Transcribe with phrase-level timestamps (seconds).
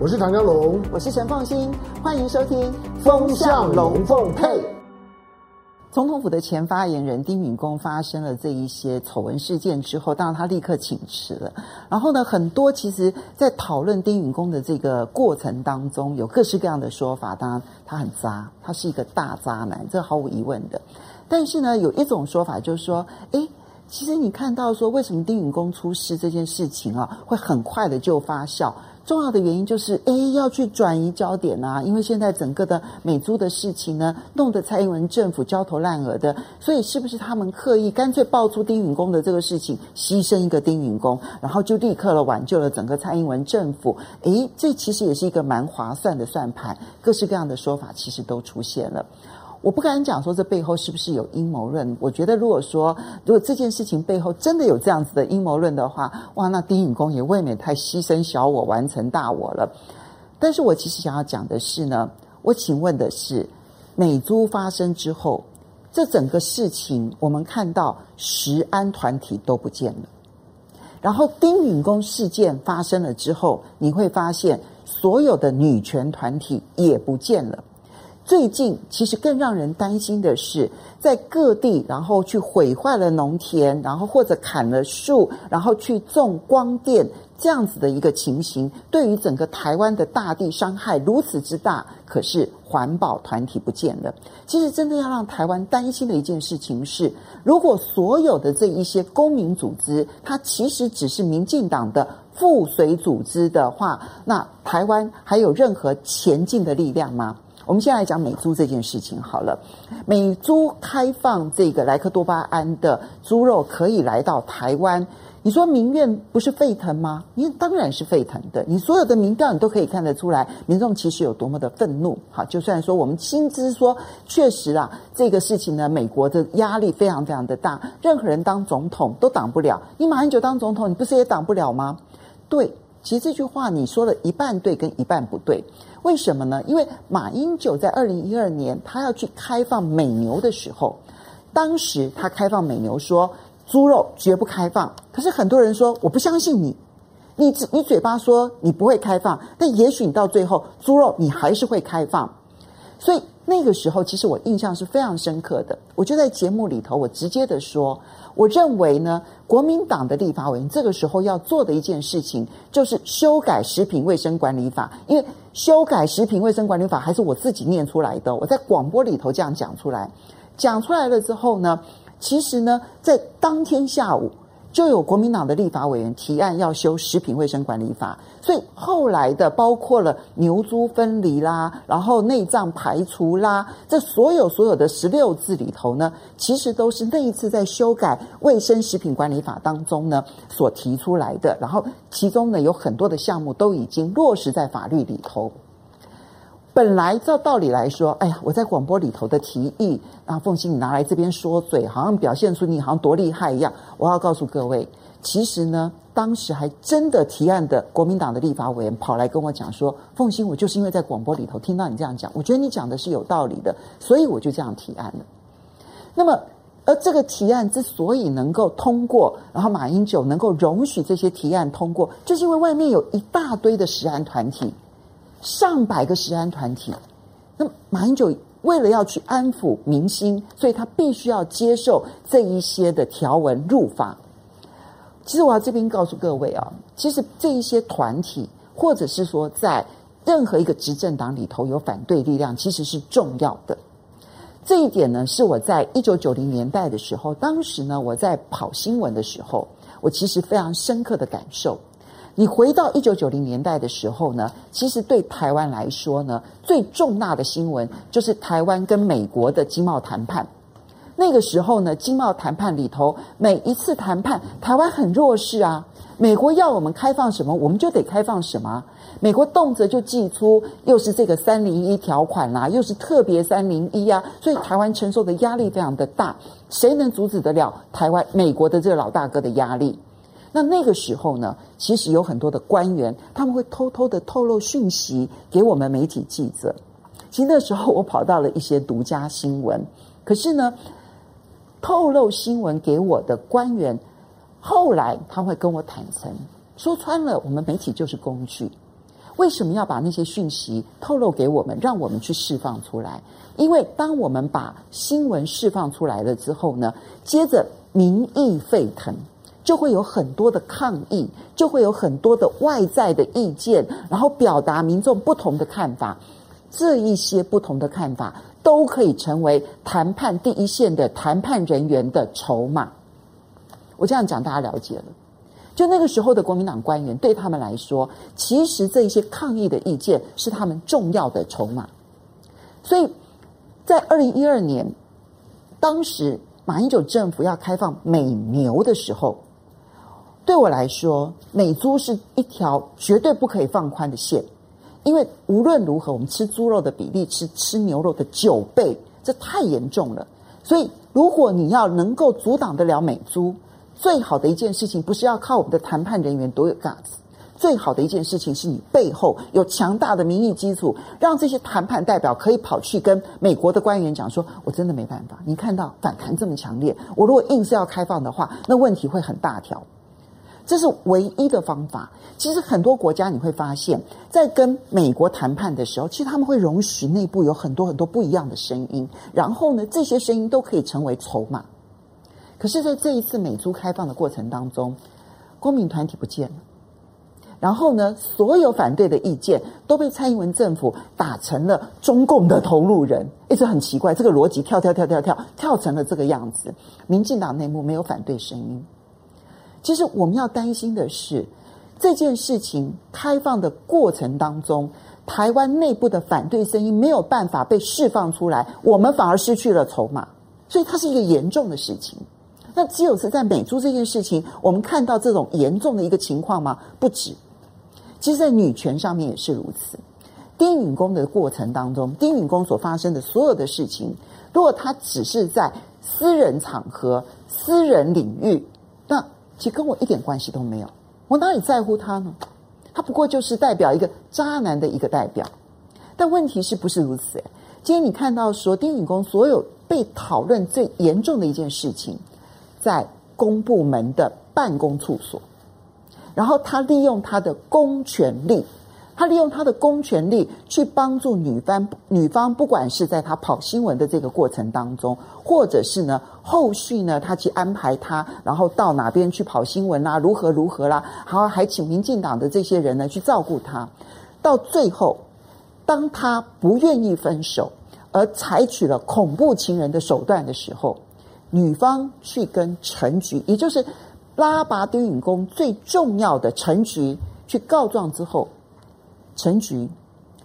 [0.00, 1.68] 我是唐江龙，我是陈凤馨，
[2.04, 4.46] 欢迎收听《风向龙凤配》。
[5.90, 11.52] 总统府的前发言人丁允恭发生了这一些丑闻事件之后，当然他立刻请辞了。
[11.88, 17.34] 然后呢，很多其实在讨论丁允恭的这个过程当中，有各式各样的说法。
[17.34, 20.80] 当然，他很渣，他是一个大渣男，这毫无疑问的。
[21.28, 23.48] 但是呢，有一种说法就是说，诶
[23.88, 28.72] 其实你看到说，为什么丁允恭出事这件事情啊，会很快的就发酵？
[29.08, 43.96] 重要的原因就是，诶要去转移焦点啊，因为现在整个的美租的事情呢，弄得蔡英文政府焦头烂额的，所以是不是他们刻意干脆爆出丁允恭的这个事情，牺牲一个丁允恭，然后就立刻了挽救了整个蔡英文政府？
[44.24, 49.06] 诶这其实也是一个蛮划算的算盘，各式各样的说法其实都出现了。
[49.60, 51.96] 我不敢讲说这背后是不是有阴谋论。
[51.98, 59.68] 我觉得如果说如果这件事情背后真的有这样子的阴谋论的话，哇，那丁允恭也未免太牺牲小我完成大我了。
[60.38, 62.08] 但是我其实想要讲的是呢，
[62.42, 63.48] 我请问的是，
[63.96, 65.42] 美珠发生之后，
[65.90, 70.08] 这整个事情我们看到食安团体都不见了，
[71.00, 77.64] 然后丁允恭事件发生了之后，你会发现所有的女权团体也不见了。
[78.28, 91.86] 最近其实更让人担心的是，在各地然后去毁坏了农田，然后或者砍了树，然后去种光电这样子的一个情形，对于整个台湾的大地伤害如此之大。
[92.04, 94.14] 可是环保团体不见了。
[94.46, 97.10] 其实真的要让台湾担心的一件事情是，
[97.42, 107.34] 如果所有的这一些公民组织，它其实只是民进党的附随组织的话，那台湾还有任何前进的力量吗？
[107.68, 109.60] 我们先来讲美猪这件事情好了。
[110.06, 115.06] 美猪开放这个莱克多巴胺的猪肉可以来到台湾，
[115.42, 117.24] 你说民怨不是沸腾吗？
[117.34, 118.64] 因为当然是沸腾的。
[118.66, 122.16] 你所有的民调你都可以看得出来，民众其实有多么的愤怒。
[122.30, 123.94] 好，就算说我们心知说，
[124.26, 129.82] 确实啊，这个事情呢，美国的压力非常非常的大，任何人当总统都挡不了。
[129.98, 131.98] 你马英九当总统，你不是也挡不了吗？
[132.48, 132.74] 对，
[133.08, 135.64] 其实这句话你说了一半对，跟一半不对。
[136.02, 136.62] 为什么呢？
[136.66, 140.94] 因为马英九在二零一二年他要去开放美牛的时候，
[141.54, 143.30] 当时他开放美牛说
[143.66, 144.94] 猪肉绝不开放。
[145.10, 146.76] 可是很多人说我不相信你，
[147.34, 152.30] 你你嘴巴说你不会开放，但也许你到最后猪肉你还是会开放。
[152.98, 155.78] 所以那个时候其实我印象是非常深刻的。
[155.94, 157.98] 我就在节目里头我直接的说，
[158.34, 165.24] 我认为呢，国民党的立法委员这个时候要做的一件事情就是修改食品卫生管理法，因为。
[165.54, 170.08] 修改食品卫生管理法还是我自己念出来的，我在广播里头这样讲出来，
[170.56, 171.80] 讲出来了之后呢，
[172.20, 174.30] 其实呢，在当天下午
[174.78, 195.50] 就有国民党的立法委员提案要修食品卫生管理法，所以后来的包括了牛猪分离啦，然后内脏排除啦，这所有所有的十六字里头呢，其实都是那一次在修改卫生食品管理法当中呢所提出来的，然后其中呢有很多的项目都已经落实在法律里头。
[196.78, 203.72] 本来照道理来说，哎呀，我在广播里头的提议，那凤欣你拿来这边说嘴，好像表现出你好像多厉害一样。
[203.96, 204.86] 我要告诉各位，
[205.20, 215.24] 其实呢，当时还真的提案的国民党的立法委员跑来跟我讲说，凤欣，我就是因为在广播里头听到你这样讲，我觉得你讲的是有道理的，所以我就这样提案了。
[216.14, 216.40] 那么，
[216.84, 224.72] 而这个提案之所以能够通过，然后马英九能够容许这些提案通过，就是因为外面有一大堆的食安团体。
[225.40, 226.92] 上百个食安团体，
[227.56, 234.16] 那马英九为了要去安抚民心，所以他必须要接受这一些的条文入法。
[235.24, 239.84] 其实我要这边告诉各位啊，其实这一些团体，或者是说在
[240.24, 243.76] 任何一个执政党里头有反对力量，其实是重要的。
[244.64, 249.66] 这一点呢，是我在一九九零年代的时候，当时呢我在跑新闻的时候，
[250.00, 251.78] 我其实非常深刻的感受。
[252.40, 260.46] 你回到一九九零年代的时候呢，其实对台湾来说呢，最重大的新闻就是台湾跟美国的经贸谈判。
[261.16, 265.84] 那个时候呢，经贸谈判里头，每一次谈判，台湾很弱势啊。
[266.16, 268.84] 美国要我们开放什么，我们就得开放什么。
[269.18, 276.36] 美国动辄就祭出，又是这个三零一条款啦，又是特别三零一啊，所以台湾承受的压力非常的大。
[276.70, 279.98] 谁能阻止得了台湾美国的这个老大哥的压力？
[280.58, 286.74] 那那个时候呢，其实有很多的官员，他们会偷偷的透露讯息给我们媒体记者。
[287.30, 289.80] 其实那时候我跑到了一些独家新闻，
[290.24, 290.74] 可是呢，
[291.80, 293.96] 透露新闻给我的官员，
[294.60, 296.32] 后来他会跟我坦诚，
[296.76, 298.68] 说穿了，我们媒体就是工具。
[299.36, 303.22] 为什么要把那些讯息透露给我们，让我们去释放出来？
[303.56, 309.14] 因为当我们把新闻释放出来了之后呢，接着民意沸腾，
[309.68, 316.16] 就会有很多的抗议，就会有很多的外在的意见，然后表达民众不同的看法。
[316.70, 322.90] 这一些不同的看法都可以成为谈判第一线的谈判人员的筹码。
[323.98, 325.04] 我这样讲，大家了解了。
[325.74, 331.86] 就那个时候的国民党官员，对他们来说，其实这一些抗议的意见是他们重要的筹码。
[332.82, 333.12] 所以
[333.84, 334.94] 在二零一二年，
[335.78, 339.36] 当时马英九政府要开放美牛的时候，
[340.48, 344.42] 对我来说，美猪是一条绝对不可以放宽的线。
[345.04, 350.26] 因为无论如何，我们吃猪肉的比例是吃牛肉的九倍，这太严重了。
[350.64, 353.54] 所以，如果你要能够阻挡得了美猪，
[353.94, 357.18] 最好的一件事情不是要靠我们的谈判人员多有 guts，
[357.54, 369.82] 最好的一件事情是你背后有强大的民意基础，让这些谈判代表可以跑去跟美国的官员讲说：“我真的没办法，你看到反弹这么强烈，我如果硬是要开放的话，那问题会很大条。”
[370.68, 372.10] 这是唯一的方法。
[372.36, 373.98] 其实很多国家你会发现，
[374.28, 381.64] 在跟美国谈判的时候，其实他们会容许内部有很多很多不一样的声音，然后呢，这些声音都可以成为筹码。
[382.58, 384.94] 可是，在这一次美猪开放的过程当中，
[385.58, 386.54] 公民团体不见了，
[387.60, 396.74] 然后呢，所有反对的意见都被蔡英文政府打成了中共的投入人，一直很奇怪，这个逻辑跳跳跳跳跳跳成了这个样子。
[397.06, 398.84] 民进党内部没有反对声音。
[399.82, 401.44] 其实我们要担心的是，
[401.98, 404.88] 这件事情开放的过程当中，
[405.26, 410.28] 台湾内部的反对声音没有办法被释放出来，我们反而失去了筹码，
[410.68, 412.18] 所以它是一个严重的事情。
[412.74, 416.78] 那只有是在美珠这件事情，我们看到这种严重的一个情况吗？
[417.00, 417.34] 不止，
[418.20, 419.98] 其实，在女权上面也是如此。
[420.56, 424.14] 丁允恭的过程当中，丁允恭所发生的所有的事情，
[424.52, 428.64] 如果他只是在私人场合、私人领域，
[429.06, 429.24] 那
[429.58, 430.88] 其实跟我一点关系都没有，
[431.26, 432.32] 我哪里在乎他呢？
[432.94, 435.46] 他不过就是代表一个渣男的一个代表。
[436.16, 437.42] 但问题是不是如此？
[437.82, 442.18] 今天你看到说丁隐公所有被讨论最严重的一件事情，
[442.80, 443.06] 在
[443.36, 445.40] 公部门的办公处所，
[446.34, 448.64] 然后他利用他的公权力。
[449.18, 463.88] 他利用他的公权力去帮助女方，女方不管是在他跑新闻的这个过程当中，或者是呢后续呢他去安排他，然后到哪边去跑新闻啦，如何如何啦，然后还请民进党的这些人呢去照顾他，
[464.40, 465.16] 到最后，
[465.84, 467.72] 当他不愿意分手，
[468.12, 470.96] 而采取了恐怖情人的手段的时候，
[471.50, 473.84] 女方去跟陈菊，也就是
[474.36, 477.18] 拉拔丁允恭最重要的陈菊
[477.48, 478.46] 去告状之后。
[479.38, 479.88] 陈菊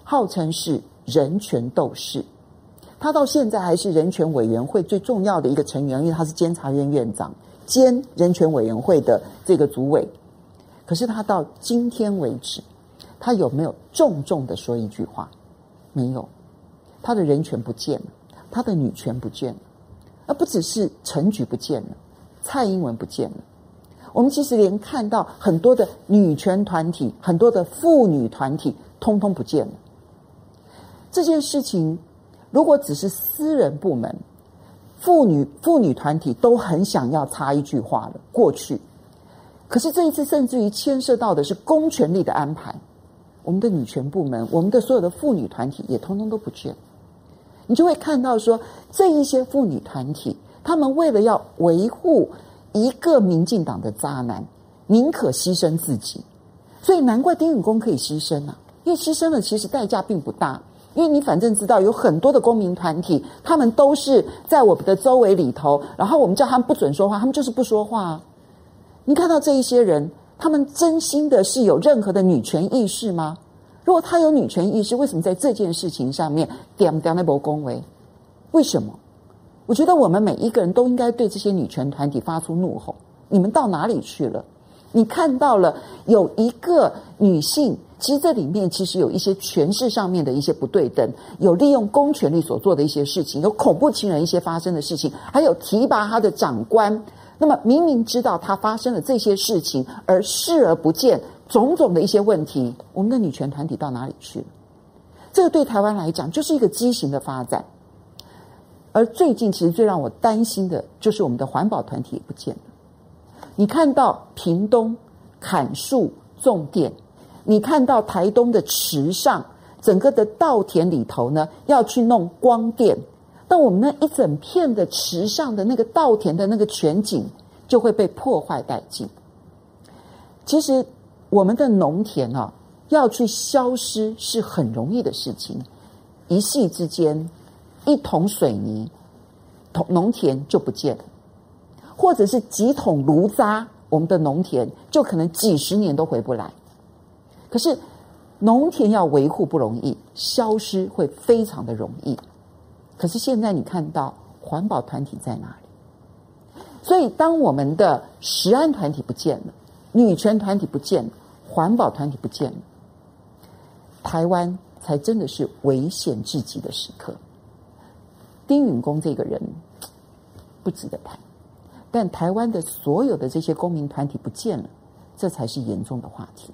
[0.04, 2.24] 号称是人权斗士，
[3.00, 7.34] 他到现在还是人权委员会最重要的一个成员，因为他是监察院院长
[7.66, 10.07] 兼人权委员会的这个主委。
[10.86, 12.62] 可是他到今天为止，
[13.19, 15.28] 他有没有重重的说一句话？
[15.92, 16.30] 没有，
[17.01, 18.06] 他的人权不见了，
[18.51, 19.60] 他的女权不见了，
[20.28, 21.98] 而不只是陈菊不见了，
[22.44, 23.38] 蔡英文不见了。
[24.13, 29.74] 我们其实连看到很多的女权团体、很多的妇女团体，通通不见了。
[31.11, 31.97] 这件事情
[32.52, 34.16] 如果只是私人部门、
[34.99, 38.80] 妇女妇女团体都很想要插一句话了，过去。
[39.68, 42.73] 可是这一次，甚至于牵涉到的是公权力的安排，
[43.44, 46.76] 我们的女权部门、我们的所有的妇女团体也通通都不见。
[47.66, 48.59] 你就会看到说，
[48.92, 52.30] 这一些妇女团体，他们为了要维护。
[52.73, 54.44] 一个民进党的渣男，
[54.87, 56.21] 宁可牺牲自己，
[56.81, 58.57] 所以难怪丁允公可以牺牲啊！
[58.83, 60.61] 因为牺牲了，其实代价并不大。
[60.95, 68.21] 因为你反正知道，有很多的公民团体，他们都是在我们的周围里头，然后我们叫他们不准说话，他们就是不说话啊。
[69.06, 73.37] 你看到这一些人，他们真心的是有任何的女权意识吗？
[73.83, 77.83] 如果他有女权意识，为什么在这件事情上面点点那波恭维？
[78.51, 78.94] 为什么？
[79.66, 82.96] 我觉得我们每一个人都应该对这些女权团体发出怒吼：
[83.30, 84.44] 你们到哪里去了？
[84.92, 97.04] 你看到了有一个女性，其实这里面其实有一些权势上面的一些不对等，有利用公权力所做的一些事情，有恐怖情人一些发生的事情，还有提拔她的长官。
[97.40, 104.46] 那么明明知道她发生了这些事情，而视而不见种种的一些问题，我们的女权团体到哪里去了？
[105.32, 107.66] 这个对台湾来讲就是一个畸形的发展。
[108.94, 112.62] 而最近，其实最让我担心的就是我们的环保团体也不见了。
[113.56, 114.95] 你看到屏东
[115.40, 116.94] 砍树种电，
[117.44, 119.44] 你看到台东的池上，
[119.81, 122.97] 整个的稻田里头呢，要去弄光电，
[123.47, 127.26] 但我们那一整片的池上的那个稻田的那个全景
[127.68, 129.09] 就会被破坏殆尽。
[130.45, 130.85] 其实
[131.30, 132.54] 我们的农田啊，
[132.90, 135.59] 要去消失是很容易的事情，
[136.28, 137.30] 一夕之间，
[137.85, 138.90] 一桶水泥，
[139.71, 141.04] 桶农田就不见了，
[141.95, 146.52] 或者是几桶炉渣，我们的农田就可能几十年都回不来。
[147.49, 147.78] 可是，
[148.40, 152.18] 农田要维护不容易，消失会非常的容易。
[152.97, 156.61] 可是现在你看到环保团体在哪里？
[156.81, 159.54] 所以，当我们的食安团体不见了，
[159.92, 161.09] 女权团体不见了，
[161.47, 162.57] 环保团体不见了，
[164.04, 167.13] 台湾才真的是危险至极的时刻。
[168.47, 169.42] 丁允恭这个人
[170.64, 171.18] 不值得谈，
[171.92, 174.69] 但台湾的所有的这些公民团体不见了，
[175.16, 176.52] 这才是严重的话题。